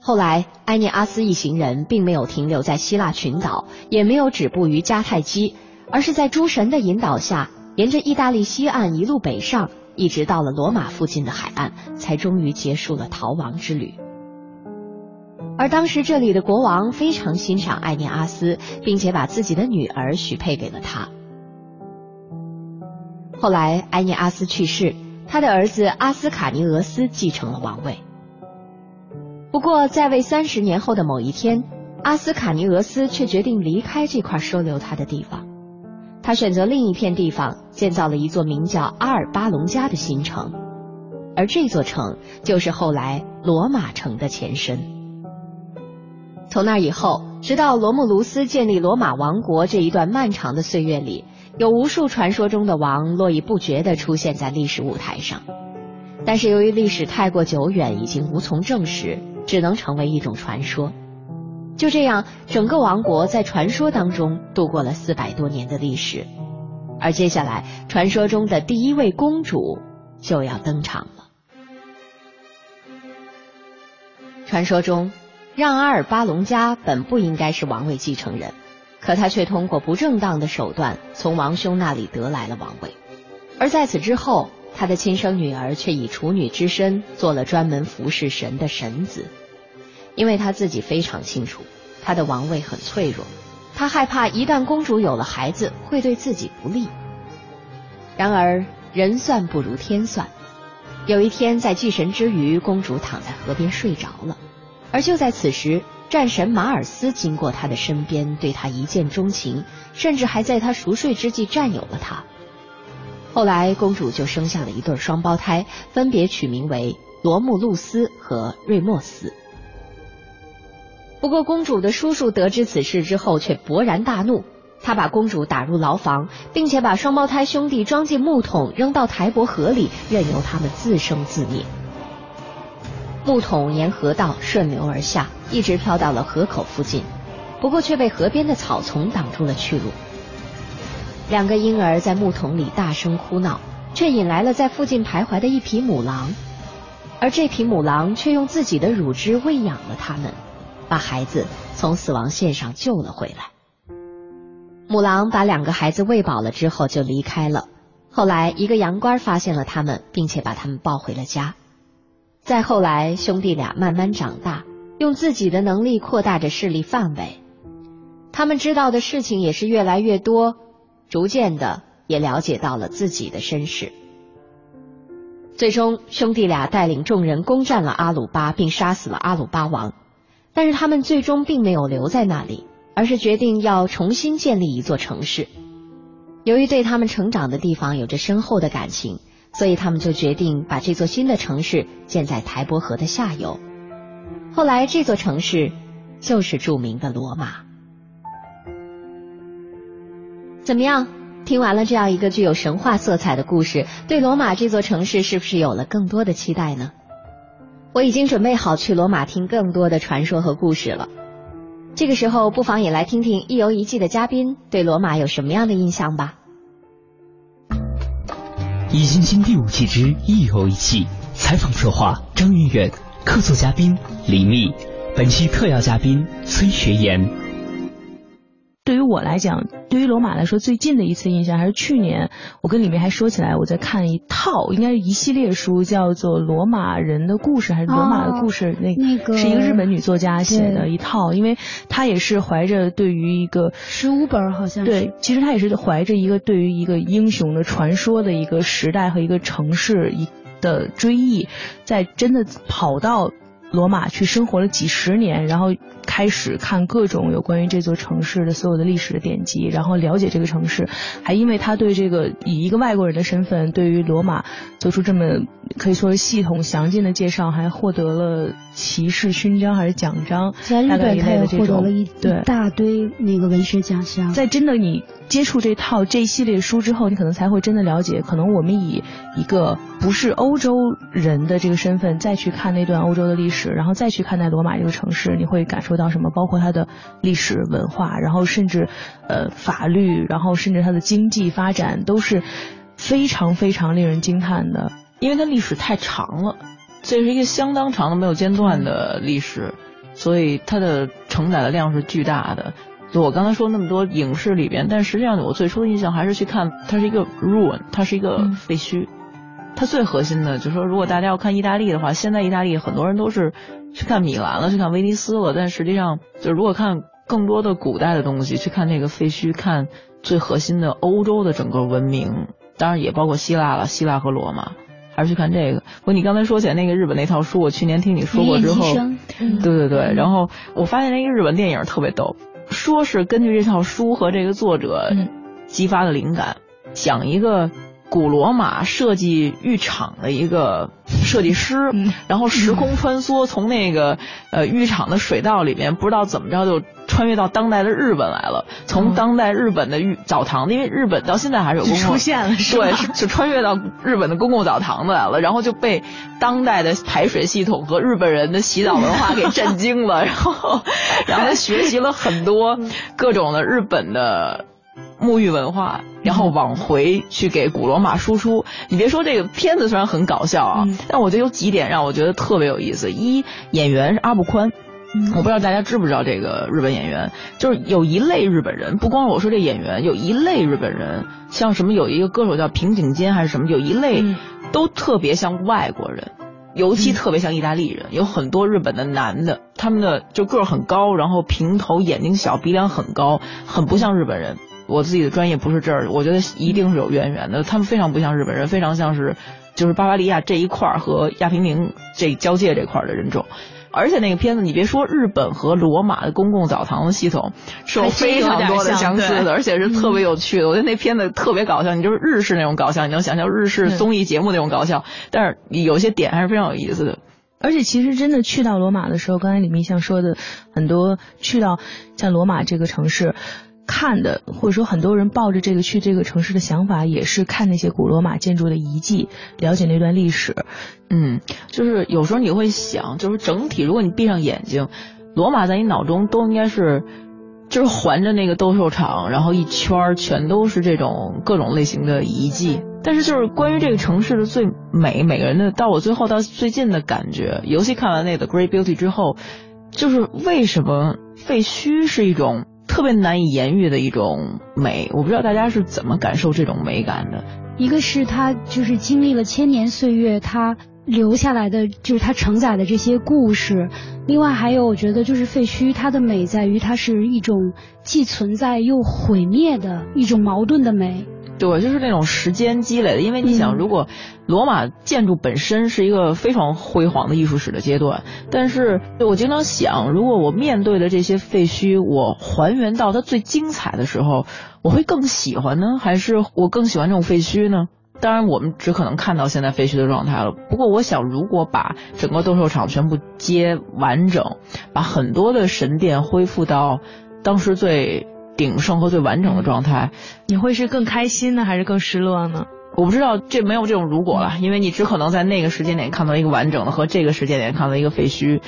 [0.00, 5.54] 后来，艾涅阿斯一行人并没有停留在希腊群岛，也没有止步于迦太基，
[5.92, 13.92] 而是在诸神的引导下，沿着意大利西岸一路北上，一直到了罗马附近的海岸，才终于结束了逃亡之旅。
[15.58, 21.08] 而当时这里的国王非常欣赏艾涅阿斯，并且把自己的女儿许配给了他。
[23.40, 24.94] 后来艾涅阿斯去世，
[25.26, 27.98] 他的儿子阿斯卡尼俄斯继承了王位。
[29.50, 31.64] 不过在位三十年后的某一天，
[32.04, 35.46] 阿斯卡尼俄斯却决定离开这块收留他的地方，
[36.22, 40.52] 他选择另一片地方建造了一座名叫阿尔巴隆加的新城，
[41.34, 44.97] 而这座城就是后来罗马城的前身。
[46.50, 51.24] 从那以后，直到罗慕卢斯建立罗马王国这一段漫长的岁月里，
[51.58, 55.42] 有无数传说中的王络绎不绝地出现在历史舞台上。
[56.24, 60.92] 但是由于历史太过久远，已经无从证实，只能成为一种传说。
[61.76, 66.26] 就这样，整个王国在传说当中度过了四百多年的历史。
[66.98, 69.78] 而接下来，传说中的第一位公主
[70.20, 71.28] 就要登场了。
[74.46, 75.12] 传说中。
[75.58, 78.54] 让阿尔巴隆加本不应该是王位继承人，
[79.00, 82.94] 可他却通过不正当的手段从王兄那里得来了王位，
[83.58, 89.26] 而在此之后，他的亲生女儿却以处女之身做了专门服侍神的神子，
[90.14, 91.64] 因为他自己非常清楚，
[92.04, 93.26] 他的王位很脆弱，
[93.74, 96.86] 他害怕一旦公主有了孩子会对自己不利。
[98.16, 100.28] 然而人算不如天算，
[101.06, 104.36] 有一天在祭神之余，公主躺在河边睡着了。
[104.90, 112.24] 而就在此时，战神马尔斯经过他的身边，对他一见钟情，甚至还在他熟睡之际占有了他。
[113.34, 119.34] 后来，公主就生下了一对双胞胎，分别取名为罗慕路斯和瑞莫斯。
[121.20, 124.44] 不过，公主的叔叔得知此事之后，却勃然大怒，
[124.82, 131.64] 他把公主打入牢房，并且把双胞胎兄弟装进木桶，扔到台伯河里，任由他们自生自灭。
[133.28, 137.02] 木桶沿河道顺流而下，一直飘到了河口附近，
[137.60, 139.90] 不过却被河边的草丛挡住了去路。
[141.28, 143.60] 两个婴儿在木桶里大声哭闹，
[143.92, 146.34] 却引来了在附近徘徊的一匹母狼，
[147.20, 150.32] 而这匹母狼却用自己的乳汁喂养了他们，
[150.88, 153.50] 把孩子从死亡线上救了回来。
[154.88, 157.66] 母狼把两个孩子喂饱了之后就离开了。
[158.10, 161.54] 后来，一个羊倌发现了他们，并且把他们抱回了家。
[162.48, 164.64] 再后来，兄弟俩慢慢长大，
[164.98, 167.42] 用自己的能力扩大着势力范围。
[168.32, 170.56] 他们知道的事情也是越来越多，
[171.10, 173.92] 逐渐的也了解到了自己的身世。
[175.58, 179.92] 最终，兄弟俩带领众人攻占了阿鲁巴，并杀死了阿鲁巴王。
[180.54, 185.48] 但是，他们最终并没有留在那里，而是决定要重新建立一座城市。
[186.44, 189.18] 由于对他们成长的地方有着深厚的感情。
[189.52, 193.58] 所以他们就决定把这座新的城市建在台伯河的下游。
[194.52, 195.72] 后来这座城市
[196.20, 197.48] 就是著名的罗马。
[200.62, 201.06] 怎么样？
[201.44, 206.92] 听完了这样一个具有神话色彩的故事，对罗马这座城市是不是有了更多的期待呢？
[207.94, 211.08] 我已经准备好去罗马听更多的传说和故事了。
[211.94, 216.34] 这个时候，不妨也来听听一游一记的嘉宾对罗马有什么样的印象吧。
[218.90, 222.90] 《易筋经》第五季之一游一季，采访策划张云远，
[223.22, 224.72] 客座嘉宾李密，
[225.14, 227.47] 本期特邀嘉宾崔学言。
[228.88, 232.30] 对于我来讲，对于罗马来说，最近的一次印象还是去年，
[232.62, 238.72] 我跟李明还说起来，我在看一套，应该是一系列书，叫做《罗马人的故事》还是《罗马的故事》？
[238.80, 241.58] 那那个是一个日本女作家写的一套，因为
[241.90, 250.28] 她也是怀着对于一个十五本好像对，其实她也是怀着一个对于一个英雄的传说的一个时代和一个城市一
[250.62, 251.46] 的追忆，
[251.84, 253.32] 在真的跑到。
[253.70, 255.74] 罗马去生活了几十年，然后
[256.08, 260.88] 开始看各种有关于这座城市的所有的历史的典籍，然后了解这个城市，
[261.22, 264.42] 还因为他对这个以一个外国人的身份对于罗马
[264.78, 265.44] 做出这么
[265.76, 274.32] 可以说是系统详尽的介绍，还获得了骑士勋章还是奖章，在日本他也获得了一对大堆那个文学奖项。
[274.32, 279.04] 在真的你接触这套这一系列书之后，你可能才会真的了解，可能我们以
[279.36, 280.72] 一个不是欧洲
[281.12, 283.58] 人的这个身份再去看那段欧洲的历史。
[283.68, 286.30] 然后再去看待罗马这个城市，你会感受到什么？
[286.30, 286.88] 包括它的
[287.20, 288.88] 历史文化，然后甚至
[289.28, 292.42] 呃法律，然后甚至它的经济发展都是
[292.96, 294.90] 非常非常令人惊叹的。
[295.20, 296.56] 因为它历史太长了，
[297.02, 299.74] 这是一个相当长的没有间断的历史，
[300.14, 302.72] 所以它的承载的量是巨大的。
[303.10, 309.08] 就我刚才说那么多影视里边，但实际上我最初的印象还是去看它是一个 ruin，它是一个废墟。
[309.78, 313.52] 它最核心的，就是说，如果大家要看意大利的话，现在意大利很多人都是
[313.94, 315.52] 去看米兰了，去看威尼斯了。
[315.54, 319.86] 但实际上，就如果看更多的古代的东西，去看那个废墟，看
[320.20, 324.72] 最核心的欧洲的整个文明，当然也包括希腊了，希腊和罗马，
[325.14, 325.84] 还是去看这个。
[326.04, 328.82] 不，你刚才说起来那个日本那套书，我去年听你说过之后，
[329.38, 332.34] 对对对，然后我发现那个日本电影特别逗，
[332.68, 335.12] 说是根据这套书和这个作者
[335.68, 336.56] 激发的灵感，
[336.94, 337.70] 讲一个。
[338.10, 341.76] 古罗马设计浴场的一个设计师，
[342.26, 344.18] 然后时空穿梭，从那个
[344.50, 348.64] 呃浴场的水道里面，不知道怎么着就穿越到当代的日本来了。
[348.86, 356.02] 从当代日本的浴澡堂，因为日本到现在还是有公共出现了，对，就穿越到日本的公共澡堂子来了，然后就被
[356.40, 360.80] 当代的排水系统和日本人的洗澡文化给震惊了， 然后
[361.26, 362.78] 然后他学习了很多
[363.16, 364.64] 各种的日本的。
[365.20, 368.64] 沐浴文化，然后往回去给古罗马输出。
[368.88, 373.10] 你别说这个片子虽然很搞笑啊，但我觉得有几点让我觉得特别有意思。
[373.10, 374.70] 一，演员是阿布宽，
[375.34, 384.22] 我不知道大家知不知道这个日本演员，就是有一类日本人，不光我说这演员，有一类日本人，像什么有一个歌手叫平井坚还是什么，有一类
[384.70, 386.30] 都特别像外国人，
[386.74, 388.06] 尤其特别像意大利人。
[388.10, 394.58] 有很多日本的男的，他们的就个儿很高，然后平头，眼睛小，鼻梁很高，很不像日本人。
[394.88, 397.62] 我自己的专业不是这儿，我觉得一定是有渊源的。
[397.62, 399.36] 他们非常不像日本人，非常像是
[399.74, 403.44] 就是巴伐利亚这一块儿和亚平宁这交界这块儿的人种。
[403.90, 407.52] 而且那个片子，你别说日本和罗马的公共澡堂的系统
[407.86, 410.68] 是有非常多的相似的，而且是特别有趣的。
[410.68, 417.18] 我觉得那片子特别搞笑，你就是日式那种搞笑，你能想象日式综艺节目那种搞笑，但是有些点还是非常有意思的。
[417.60, 420.36] 而且其实真的去到罗马的时候，刚才李明像说的
[420.72, 421.78] 很多，去到
[422.16, 423.34] 像罗马这个城市。
[423.88, 429.28] 看的，或者说很多人抱着这个去这个城市的想法，也是看那些古罗马建筑的遗迹，
[429.58, 430.54] 了解那段历史。
[431.10, 434.86] 嗯，就是有时候你会想，就是整体，如果你闭上眼睛，
[435.34, 437.02] 罗马在你脑中都应该是。
[437.70, 442.80] 就是环着那个斗兽场，然后一圈全都是这种各种类型的遗迹。
[443.02, 449.36] 但是就是关于这个城市的最美，每个人的到我最后到最近的感觉，尤其看完那个《Great Beauty》之后，
[449.90, 455.08] 就是为什么废墟是一种特别难以言喻的一种美？
[455.12, 457.44] 我不知道大家是怎么感受这种美感的。
[457.76, 460.76] 一个是它就是经历了千年岁月，它。
[461.08, 463.88] 留下来的就是它承载的这些故事，
[464.26, 467.72] 另外还有我觉得就是废墟，它的美在于它是一种
[468.02, 471.24] 既存在又毁灭的一种矛盾的美。
[471.58, 473.20] 对，就是那种时间积累的。
[473.20, 474.06] 因为你想，如果
[474.46, 484.46] 罗马建筑本身是一个非常辉煌的艺术史的阶段，但是我经常想，如果我面对的这些废墟，我还原到它最精彩的时候，
[484.82, 487.88] 我会更喜欢呢，还是我更喜欢这种废墟呢？
[488.20, 490.50] 当然，我们只可能看到现在废墟的状态了。
[490.70, 494.56] 不过，我想，如果把整个斗兽场全部接完整，
[494.92, 496.98] 把很多的神殿恢复到
[497.44, 498.26] 当时最
[498.58, 500.10] 鼎盛和最完整的状态，
[500.46, 502.66] 你会是更开心呢，还是更失落呢？
[502.94, 508.60] 我不知道，这没有这种如果了，因为你只可能在那个时间点看到一个完整的，和这个时间点看到一个废墟。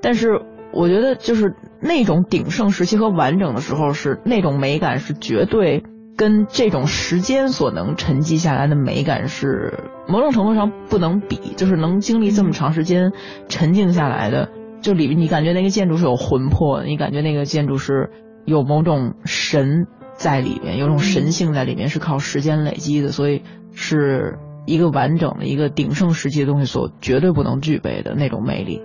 [0.00, 0.42] 但是，
[0.72, 5.82] 我觉得就是那种鼎盛时期和完整的时候，是那种美感是绝对。
[6.18, 13.12] 跟这种时间所能沉积下来的美感是某种程度上不能比，就是能经历这么长时间
[13.48, 14.48] 沉静下来的，
[14.82, 18.10] 就里面你感觉那个建筑是有魂魄的，你感觉那个建筑是
[18.48, 19.86] 有某种神
[20.16, 23.42] 在里面，有种神性在里面，是靠时间累积的，所以
[23.72, 28.80] 是一个完整的一个鼎盛时期的东西所绝对不能具备的那种魅力。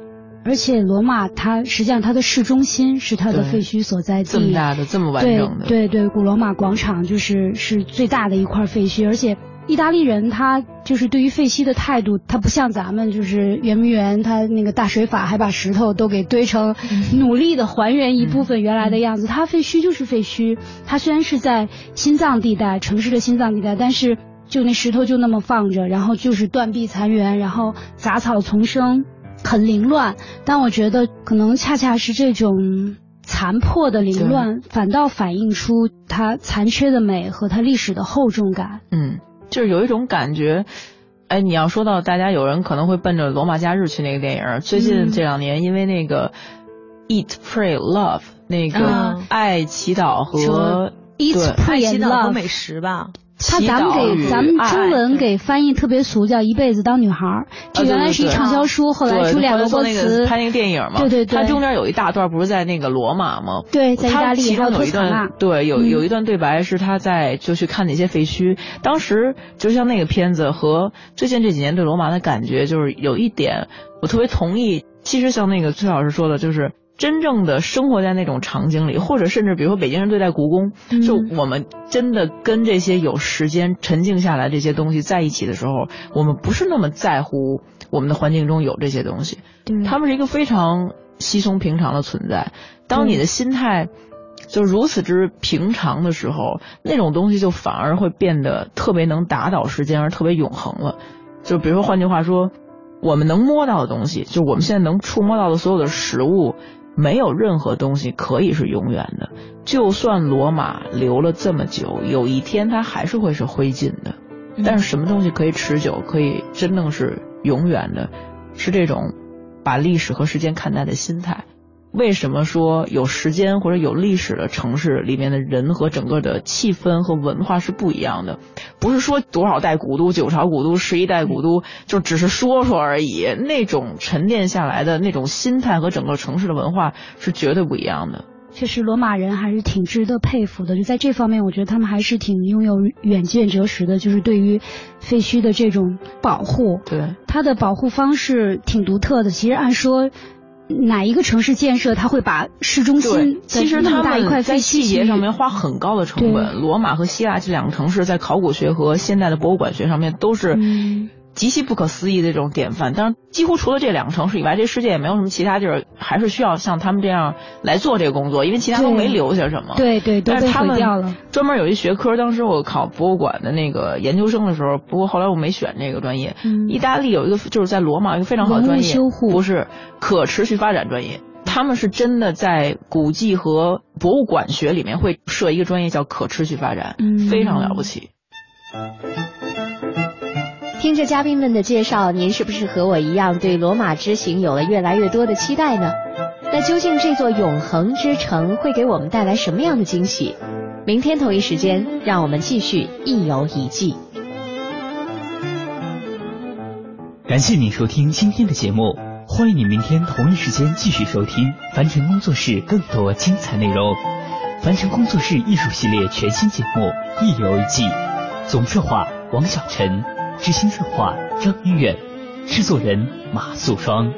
[0.46, 9.08] 而且罗马它实际上它的市中心是它的废墟所在地，这么大的这么完整的，对对，古罗马广场就是是最大的一块废墟。
[9.08, 9.38] 而且
[9.68, 16.76] 意大利人他就是对于废墟的态度，他不像咱们就是圆明园，他那个大水法还把石头都给堆成，
[17.14, 19.28] 努力的还原一部分原来的样子。
[19.28, 29.06] 他废墟就是废墟，他虽然是在心脏地带，城市的心脏地带，但是就那石头就那么放着，然后就是断壁残垣，然后杂草丛生。
[29.46, 38.80] 很凌乱，但我觉得可能恰恰是这种残破的凌乱，反倒反映出它残缺的美和它历史的厚重感。
[38.90, 40.66] 嗯，就是有一种感觉，
[41.28, 46.32] 哎，你要说到大家有人可能会奔着《罗马假日》去那个电影，最近这两年因为那个
[47.10, 53.10] 《Eat, Pray, Love》那个爱祈祷和 Eat, Pray, Love 美食吧。
[53.38, 57.46] 他咱们给咱们中文给翻译特别俗，叫一辈子当女孩。
[57.74, 60.26] 这原来是一畅销书，后来出两个歌词。
[60.26, 61.42] 拍那个电影嘛，对对对。
[61.42, 63.64] 它中间有一大段不是在那个罗马吗？
[63.72, 64.42] 对，在意大利。
[64.42, 68.58] 其中有一段，对，有有一段对白是他在就去看那些废墟。
[68.82, 73.68] 当时就像那个片子和最近这几年对罗马的感觉，就是有一点
[74.02, 74.86] 我特别同意。
[75.02, 76.72] 其实像那个崔老师说的，就是。
[76.98, 80.72] 真正的生活在那种场景里，或者甚至比如说北京人对待故宫，
[81.02, 89.40] 就我们真的跟这些有时间沉静下来这些东西在一起的时候，我们不是那么在乎我们的环境中有这些东西，
[89.86, 92.52] 他们是一个非常稀松平常的存在。
[92.88, 93.88] 当你的心态
[94.48, 101.00] 就如此之平常的时候，那种东西就反而会变得特别能打倒时间，而特别永恒了。
[101.42, 102.52] 就比如说换句话说，
[103.02, 106.56] 我们能摸到的东西，就我们现在能触摸到的所有的食物。
[106.96, 109.30] 没有任何东西可以是永远的，
[109.66, 114.16] 就算罗马留了这么久，有一天它还是会是灰烬的。
[114.64, 118.10] 但是什么东西可以持久，可以真正是永远的？
[118.54, 119.14] 是这种
[119.64, 121.46] 把历史和时间看待的心态。
[121.94, 128.40] 为什么说有时间或者有历史的城市里面的人和整个的气氛和文化是不一样的？
[128.80, 133.28] 不是说多少代古都、九朝古都、十一代古都，就只是说说而已。
[133.46, 138.26] 那种沉淀下来的那种心态和整个城市的文化是绝对不一样的。
[138.52, 140.76] 确实，罗马人还是挺值得佩服的。
[140.76, 144.00] 就在这方面，我觉得他们还是挺拥有远见哲识的。
[144.00, 144.60] 就是对于
[145.00, 149.30] 废墟的这种保护，对它的保护方式挺独特的。
[149.30, 150.10] 其实按说。
[150.68, 156.56] 哪一个城市建设，它会把市中心其实他们在细节上面花很高的成本。
[156.56, 160.58] 罗马和希腊这两个城市在考古学和现代的博物馆学上面都是。
[161.34, 169.76] 极其不可思议的这种典范，当然几乎除了这两个城市以外，这世界也没有什么其他地儿还是需要像他们这样来做这个工作，因为其他都没留下什么。
[169.76, 171.16] 对对，但是他们了。
[171.32, 176.36] 专门有一学科，当时我考博物馆的那个研究生的时候，不过后来我没选这个专业。
[176.70, 179.68] 意大利有一个就是在罗马一个非常好的专业，修护不是
[180.00, 181.20] 可持续发展专业。
[181.46, 186.96] 他们是真的在古迹和博物馆学里面会设一个专业叫可持续发展，
[187.30, 188.10] 非常了不起。
[190.84, 195.94] 听着嘉宾们的介绍，您是不是和我一样对罗马之行有了越来越多的期待呢？
[196.52, 200.36] 那究竟这座永恒之城会给我们带来什么样的惊喜？
[200.86, 203.96] 明天同一时间，让我们继续一游一记。
[207.30, 213.96] 感谢你收听今天的节目，欢迎你明天同一时间继续收听凡尘工作室更多精彩内容。
[214.62, 216.88] 凡尘工作室艺术系列全新节目
[217.24, 217.86] 《一游一记》，
[218.48, 220.04] 总策划王小晨，
[220.44, 221.96] 知心策划张一远，
[222.46, 224.12] 制作人马素双。